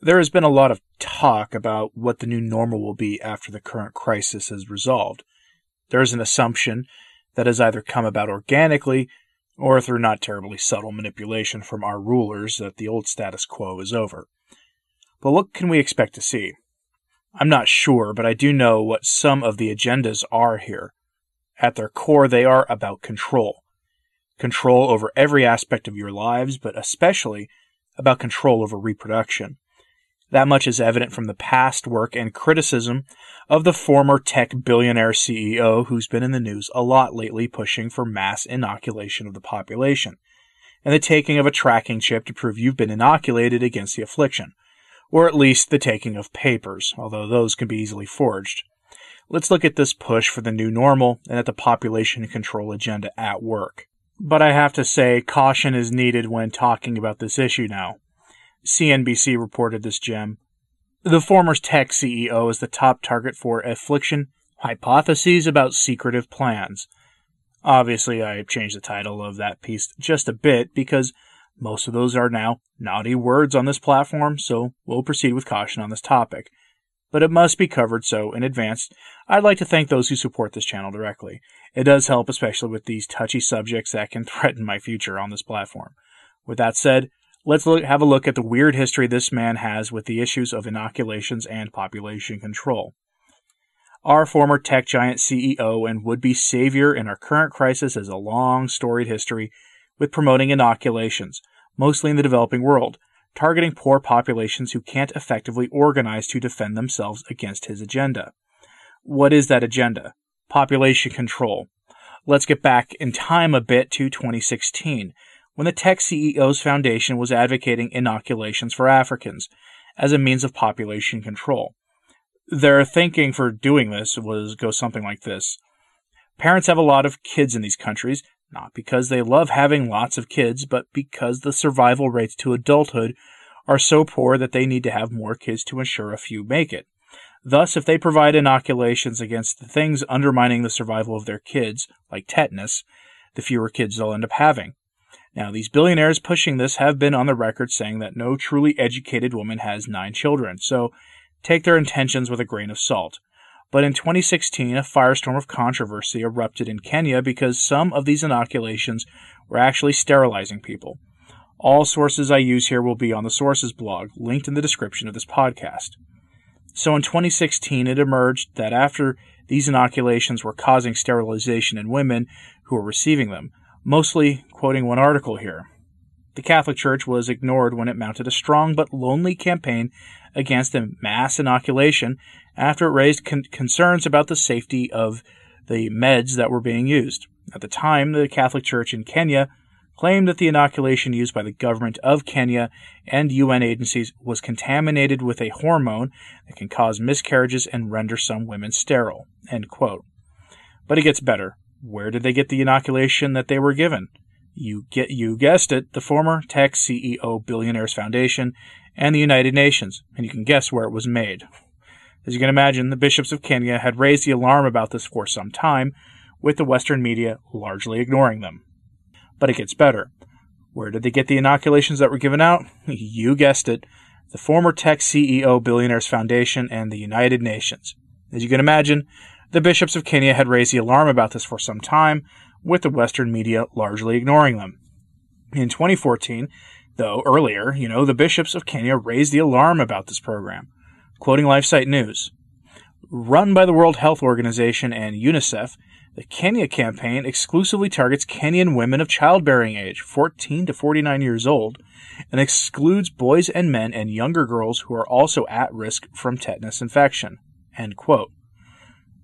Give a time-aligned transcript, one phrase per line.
[0.00, 3.50] There has been a lot of talk about what the new normal will be after
[3.50, 5.24] the current crisis is resolved.
[5.90, 6.86] There is an assumption
[7.34, 9.08] that has either come about organically
[9.56, 13.92] or through not terribly subtle manipulation from our rulers that the old status quo is
[13.92, 14.28] over.
[15.20, 16.54] But what can we expect to see?
[17.34, 20.92] I'm not sure, but I do know what some of the agendas are here.
[21.60, 23.62] At their core, they are about control.
[24.38, 27.48] Control over every aspect of your lives, but especially
[27.96, 29.58] about control over reproduction.
[30.30, 33.04] That much is evident from the past work and criticism
[33.48, 37.88] of the former tech billionaire CEO who's been in the news a lot lately pushing
[37.88, 40.16] for mass inoculation of the population,
[40.84, 44.52] and the taking of a tracking chip to prove you've been inoculated against the affliction,
[45.10, 48.64] or at least the taking of papers, although those can be easily forged.
[49.30, 53.18] Let's look at this push for the new normal and at the population control agenda
[53.18, 53.86] at work.
[54.20, 57.96] But I have to say, caution is needed when talking about this issue now.
[58.66, 60.38] CNBC reported this gem.
[61.04, 66.88] The former tech CEO is the top target for affliction hypotheses about secretive plans.
[67.62, 71.12] Obviously, I changed the title of that piece just a bit because
[71.60, 75.82] most of those are now naughty words on this platform, so we'll proceed with caution
[75.82, 76.50] on this topic.
[77.10, 78.90] But it must be covered, so in advance,
[79.26, 81.40] I'd like to thank those who support this channel directly.
[81.74, 85.42] It does help, especially with these touchy subjects that can threaten my future on this
[85.42, 85.94] platform.
[86.46, 87.10] With that said,
[87.44, 90.52] Let's look, have a look at the weird history this man has with the issues
[90.52, 92.94] of inoculations and population control.
[94.04, 98.16] Our former tech giant CEO and would be savior in our current crisis has a
[98.16, 99.50] long storied history
[99.98, 101.40] with promoting inoculations,
[101.76, 102.98] mostly in the developing world,
[103.34, 108.32] targeting poor populations who can't effectively organize to defend themselves against his agenda.
[109.02, 110.14] What is that agenda?
[110.48, 111.68] Population control.
[112.26, 115.14] Let's get back in time a bit to 2016
[115.54, 119.48] when the Tech CEOs Foundation was advocating inoculations for Africans
[119.96, 121.74] as a means of population control.
[122.48, 125.58] Their thinking for doing this was go something like this.
[126.38, 128.22] Parents have a lot of kids in these countries,
[128.52, 133.14] not because they love having lots of kids, but because the survival rates to adulthood
[133.66, 136.72] are so poor that they need to have more kids to ensure a few make
[136.72, 136.86] it.
[137.44, 142.26] Thus, if they provide inoculations against the things undermining the survival of their kids, like
[142.26, 142.84] tetanus,
[143.34, 144.74] the fewer kids they'll end up having.
[145.34, 149.34] Now, these billionaires pushing this have been on the record saying that no truly educated
[149.34, 150.90] woman has nine children, so
[151.42, 153.18] take their intentions with a grain of salt.
[153.70, 159.04] But in 2016, a firestorm of controversy erupted in Kenya because some of these inoculations
[159.48, 160.98] were actually sterilizing people.
[161.58, 165.08] All sources I use here will be on the Sources blog, linked in the description
[165.08, 165.96] of this podcast.
[166.72, 169.16] So in 2016, it emerged that after
[169.48, 172.26] these inoculations were causing sterilization in women
[172.64, 173.50] who were receiving them,
[173.84, 175.64] mostly quoting one article here.
[176.38, 179.90] The Catholic Church was ignored when it mounted a strong but lonely campaign
[180.36, 182.16] against a mass inoculation
[182.56, 185.24] after it raised con- concerns about the safety of
[185.66, 187.26] the meds that were being used.
[187.52, 189.48] At the time, the Catholic Church in Kenya
[189.96, 192.70] claimed that the inoculation used by the government of Kenya
[193.04, 196.12] and UN agencies was contaminated with a hormone
[196.46, 199.26] that can cause miscarriages and render some women sterile.
[200.86, 201.56] But it gets better.
[201.82, 204.06] Where did they get the inoculation that they were given?
[204.60, 208.54] You get you guessed it, the former tech CEO Billionaires Foundation
[208.96, 211.44] and the United Nations, and you can guess where it was made.
[212.26, 215.28] As you can imagine, the bishops of Kenya had raised the alarm about this for
[215.28, 215.92] some time,
[216.42, 218.64] with the Western media largely ignoring them.
[219.38, 220.10] But it gets better.
[220.72, 222.64] Where did they get the inoculations that were given out?
[222.86, 223.86] you guessed it,
[224.32, 227.94] the former tech CEO Billionaires Foundation and the United Nations.
[228.32, 229.06] As you can imagine,
[229.52, 232.24] the bishops of Kenya had raised the alarm about this for some time,
[232.62, 234.78] with the Western media largely ignoring them.
[235.52, 236.48] In 2014,
[236.96, 240.68] though earlier, you know, the bishops of Kenya raised the alarm about this program.
[241.20, 242.30] Quoting LifeSite News,
[243.10, 245.76] run by the World Health Organization and UNICEF,
[246.16, 251.78] the Kenya campaign exclusively targets Kenyan women of childbearing age, 14 to 49 years old,
[252.32, 256.80] and excludes boys and men and younger girls who are also at risk from tetanus
[256.82, 257.38] infection.
[257.76, 258.32] End quote.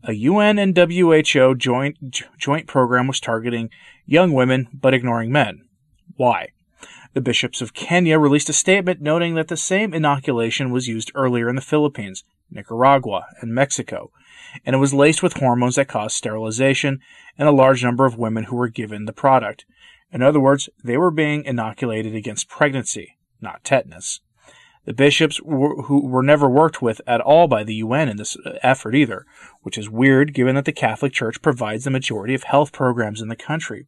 [0.06, 1.96] A UN and WHO joint,
[2.36, 3.70] joint program was targeting
[4.04, 5.66] young women but ignoring men.
[6.16, 6.48] Why?
[7.14, 11.48] The bishops of Kenya released a statement noting that the same inoculation was used earlier
[11.48, 14.10] in the Philippines, Nicaragua, and Mexico,
[14.66, 17.00] and it was laced with hormones that caused sterilization
[17.38, 19.64] and a large number of women who were given the product.
[20.12, 24.20] In other words, they were being inoculated against pregnancy, not tetanus.
[24.84, 28.36] The bishops were, who were never worked with at all by the UN in this
[28.44, 29.24] uh, effort either,
[29.62, 33.28] which is weird given that the Catholic Church provides the majority of health programs in
[33.28, 33.86] the country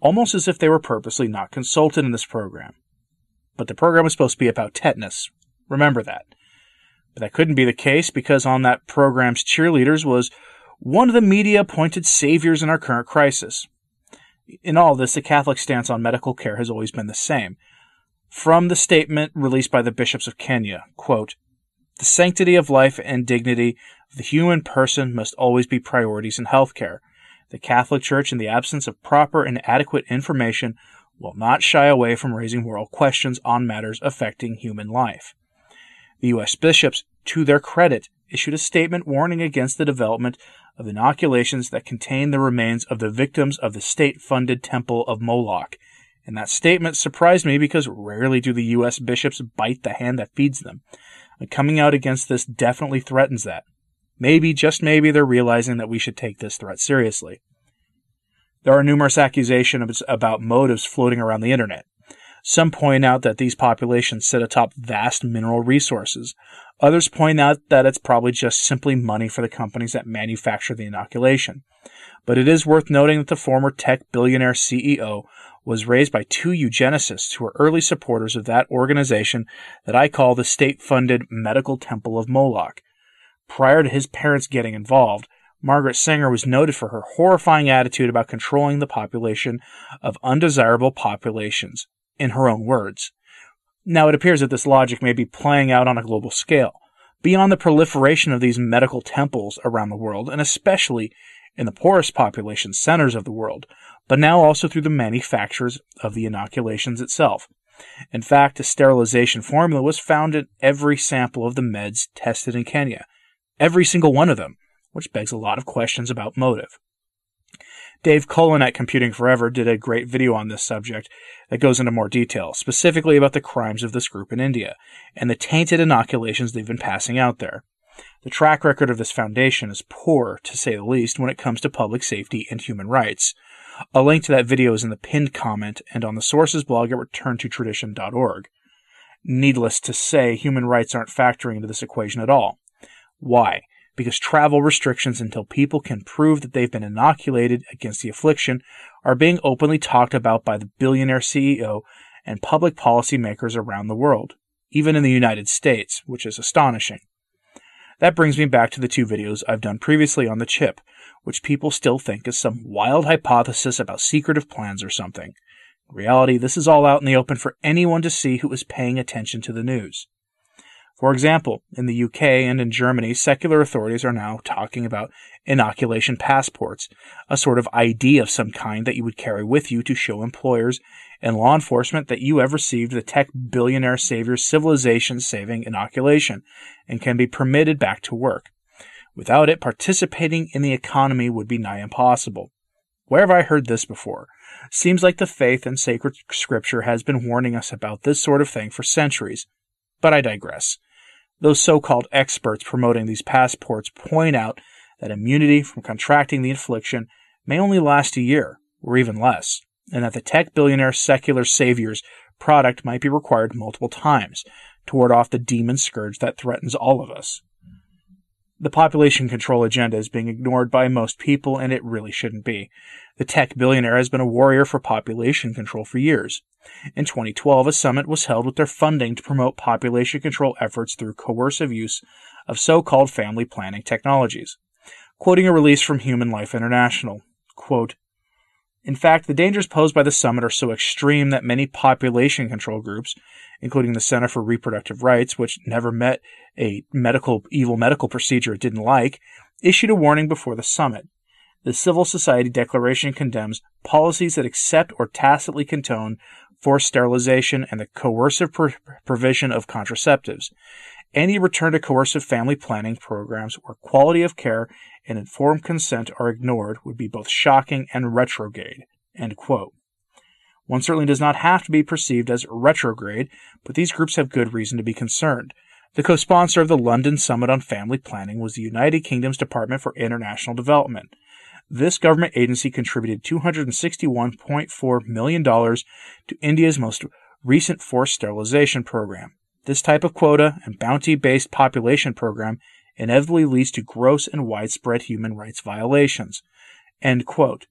[0.00, 2.74] almost as if they were purposely not consulted in this program.
[3.56, 5.30] But the program was supposed to be about tetanus.
[5.68, 6.24] Remember that.
[7.14, 10.30] But that couldn't be the case because on that program's cheerleaders was
[10.78, 13.68] one of the media appointed saviors in our current crisis.
[14.62, 17.56] In all this, the Catholic stance on medical care has always been the same.
[18.30, 21.34] From the statement released by the bishops of Kenya, quote,
[21.98, 23.76] the sanctity of life and dignity
[24.10, 27.00] of the human person must always be priorities in healthcare.
[27.50, 30.76] The Catholic Church, in the absence of proper and adequate information,
[31.18, 35.34] will not shy away from raising moral questions on matters affecting human life.
[36.20, 36.54] The U.S.
[36.54, 40.38] bishops, to their credit, issued a statement warning against the development
[40.78, 45.20] of inoculations that contain the remains of the victims of the state funded Temple of
[45.20, 45.76] Moloch.
[46.30, 49.00] And that statement surprised me because rarely do the U.S.
[49.00, 50.80] bishops bite the hand that feeds them.
[51.40, 53.64] And coming out against this definitely threatens that.
[54.16, 57.40] Maybe, just maybe, they're realizing that we should take this threat seriously.
[58.62, 61.84] There are numerous accusations about motives floating around the internet.
[62.44, 66.36] Some point out that these populations sit atop vast mineral resources.
[66.78, 70.86] Others point out that it's probably just simply money for the companies that manufacture the
[70.86, 71.64] inoculation.
[72.24, 75.24] But it is worth noting that the former tech billionaire CEO
[75.64, 79.46] was raised by two eugenicists who were early supporters of that organization
[79.86, 82.82] that I call the state funded Medical Temple of Moloch.
[83.48, 85.28] Prior to his parents getting involved,
[85.62, 89.60] Margaret Sanger was noted for her horrifying attitude about controlling the population
[90.02, 91.86] of undesirable populations,
[92.18, 93.12] in her own words.
[93.84, 96.72] Now, it appears that this logic may be playing out on a global scale,
[97.22, 101.12] beyond the proliferation of these medical temples around the world, and especially
[101.60, 103.66] in the poorest population centers of the world,
[104.08, 107.46] but now also through the manufacturers of the inoculations itself.
[108.10, 112.64] In fact, a sterilization formula was found in every sample of the meds tested in
[112.64, 113.04] Kenya,
[113.60, 114.56] Every single one of them,
[114.92, 116.78] which begs a lot of questions about motive.
[118.02, 121.10] Dave Cullen at Computing Forever did a great video on this subject
[121.50, 124.76] that goes into more detail, specifically about the crimes of this group in India
[125.14, 127.62] and the tainted inoculations they've been passing out there.
[128.22, 131.60] The track record of this foundation is poor, to say the least, when it comes
[131.62, 133.34] to public safety and human rights.
[133.94, 136.92] A link to that video is in the pinned comment and on the sources blog
[136.92, 138.48] at returntotradition.org.
[139.24, 142.58] Needless to say, human rights aren't factoring into this equation at all.
[143.18, 143.62] Why?
[143.96, 148.62] Because travel restrictions until people can prove that they've been inoculated against the affliction
[149.04, 151.82] are being openly talked about by the billionaire CEO
[152.24, 154.34] and public policy makers around the world,
[154.70, 157.00] even in the United States, which is astonishing.
[158.00, 160.80] That brings me back to the two videos I've done previously on the chip,
[161.22, 165.34] which people still think is some wild hypothesis about secretive plans or something.
[165.90, 168.64] In reality, this is all out in the open for anyone to see who is
[168.64, 170.08] paying attention to the news.
[171.00, 175.10] For example, in the UK and in Germany, secular authorities are now talking about
[175.46, 176.90] inoculation passports,
[177.26, 180.22] a sort of ID of some kind that you would carry with you to show
[180.22, 180.78] employers
[181.22, 186.42] and law enforcement that you have received the tech billionaire savior's civilization saving inoculation
[186.86, 188.50] and can be permitted back to work.
[189.16, 192.52] Without it, participating in the economy would be nigh impossible.
[193.06, 194.28] Where have I heard this before?
[194.70, 198.50] Seems like the faith and sacred scripture has been warning us about this sort of
[198.50, 199.46] thing for centuries.
[200.02, 200.76] But I digress.
[201.40, 204.60] Those so called experts promoting these passports point out
[205.00, 207.06] that immunity from contracting the affliction
[207.46, 212.02] may only last a year, or even less, and that the tech billionaire secular savior's
[212.38, 214.44] product might be required multiple times
[214.86, 217.42] to ward off the demon scourge that threatens all of us.
[218.62, 222.68] The population control agenda is being ignored by most people, and it really shouldn't be.
[223.16, 226.42] The tech billionaire has been a warrior for population control for years.
[226.94, 231.14] In 2012, a summit was held with their funding to promote population control efforts through
[231.14, 232.02] coercive use
[232.46, 234.58] of so called family planning technologies.
[235.18, 237.22] Quoting a release from Human Life International,
[237.56, 237.94] quote,
[238.82, 242.80] in fact, the dangers posed by the summit are so extreme that many population control
[242.80, 243.14] groups,
[243.60, 246.20] including the Center for Reproductive Rights, which never met
[246.58, 249.20] a medical evil medical procedure it didn't like,
[249.62, 251.08] issued a warning before the summit.
[251.62, 256.16] The Civil Society Declaration condemns policies that accept or tacitly condone
[256.62, 258.50] forced sterilization and the coercive
[259.04, 260.52] provision of contraceptives.
[261.14, 264.68] Any return to coercive family planning programs where quality of care
[265.06, 268.84] and informed consent are ignored would be both shocking and retrograde.
[270.66, 273.28] One certainly does not have to be perceived as retrograde,
[273.64, 275.52] but these groups have good reason to be concerned.
[275.94, 279.82] The co sponsor of the London Summit on Family Planning was the United Kingdom's Department
[279.82, 281.12] for International Development.
[281.68, 285.76] This government agency contributed $261.4 million to
[286.40, 287.04] India's most
[287.42, 289.32] recent forced sterilization program.
[289.70, 292.58] This type of quota and bounty based population program
[292.96, 296.42] inevitably leads to gross and widespread human rights violations.
[297.00, 297.68] End quote.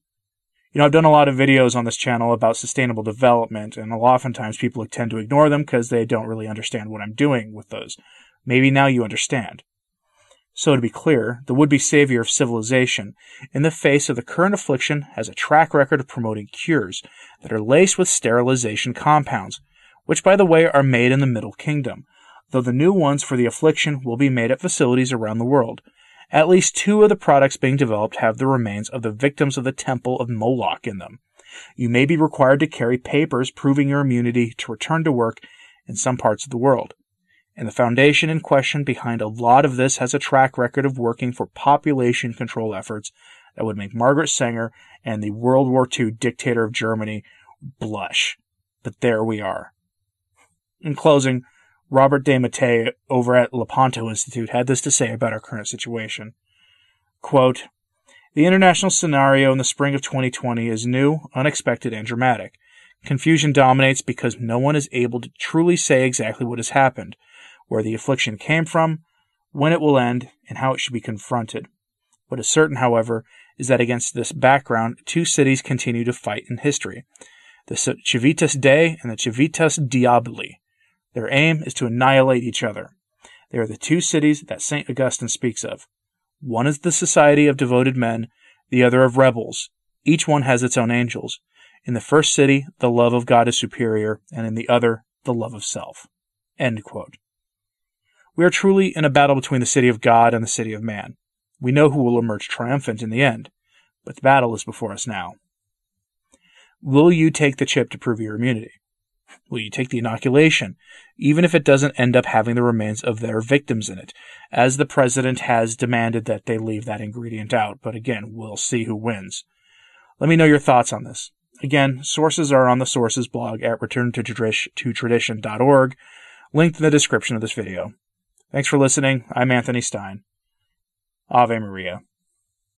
[0.71, 3.91] You know, I've done a lot of videos on this channel about sustainable development, and
[3.91, 7.67] oftentimes people tend to ignore them because they don't really understand what I'm doing with
[7.67, 7.97] those.
[8.45, 9.63] Maybe now you understand.
[10.53, 13.13] So, to be clear, the would be savior of civilization,
[13.51, 17.03] in the face of the current affliction, has a track record of promoting cures
[17.41, 19.59] that are laced with sterilization compounds,
[20.09, 22.03] which, by the way, are made in the Middle Kingdom,
[22.49, 25.83] though the new ones for the affliction will be made at facilities around the world.
[26.31, 29.65] At least two of the products being developed have the remains of the victims of
[29.65, 31.19] the Temple of Moloch in them.
[31.75, 35.41] You may be required to carry papers proving your immunity to return to work
[35.85, 36.95] in some parts of the world.
[37.55, 40.97] And the foundation in question behind a lot of this has a track record of
[40.97, 43.11] working for population control efforts
[43.55, 44.71] that would make Margaret Sanger
[45.05, 47.23] and the World War II dictator of Germany
[47.61, 48.39] blush.
[48.81, 49.73] But there we are.
[50.81, 51.43] In closing,
[51.89, 56.33] Robert De Mattei over at Lepanto Institute had this to say about our current situation.
[57.21, 57.65] Quote,
[58.35, 62.59] the international scenario in the spring of 2020 is new, unexpected, and dramatic.
[63.03, 67.17] Confusion dominates because no one is able to truly say exactly what has happened,
[67.67, 68.99] where the affliction came from,
[69.51, 71.67] when it will end, and how it should be confronted.
[72.27, 73.25] What is certain, however,
[73.57, 77.03] is that against this background, two cities continue to fight in history
[77.65, 80.58] the Civitas Dei and the Civitas Diaboli.
[81.13, 82.91] Their aim is to annihilate each other.
[83.51, 84.89] They are the two cities that St.
[84.89, 85.87] Augustine speaks of.
[86.41, 88.27] One is the society of devoted men,
[88.69, 89.69] the other of rebels.
[90.05, 91.39] Each one has its own angels.
[91.85, 95.33] In the first city, the love of God is superior, and in the other, the
[95.33, 96.07] love of self.
[98.35, 100.83] We are truly in a battle between the city of God and the city of
[100.83, 101.17] man.
[101.59, 103.49] We know who will emerge triumphant in the end,
[104.05, 105.33] but the battle is before us now.
[106.81, 108.71] Will you take the chip to prove your immunity?
[109.49, 110.77] Will you take the inoculation,
[111.17, 114.13] even if it doesn't end up having the remains of their victims in it,
[114.51, 117.79] as the president has demanded that they leave that ingredient out?
[117.81, 119.43] But again, we'll see who wins.
[120.19, 121.31] Let me know your thoughts on this.
[121.63, 125.95] Again, sources are on the sources blog at returntotradition.org,
[126.53, 127.93] linked in the description of this video.
[128.51, 129.25] Thanks for listening.
[129.31, 130.23] I'm Anthony Stine.
[131.29, 132.01] Ave Maria.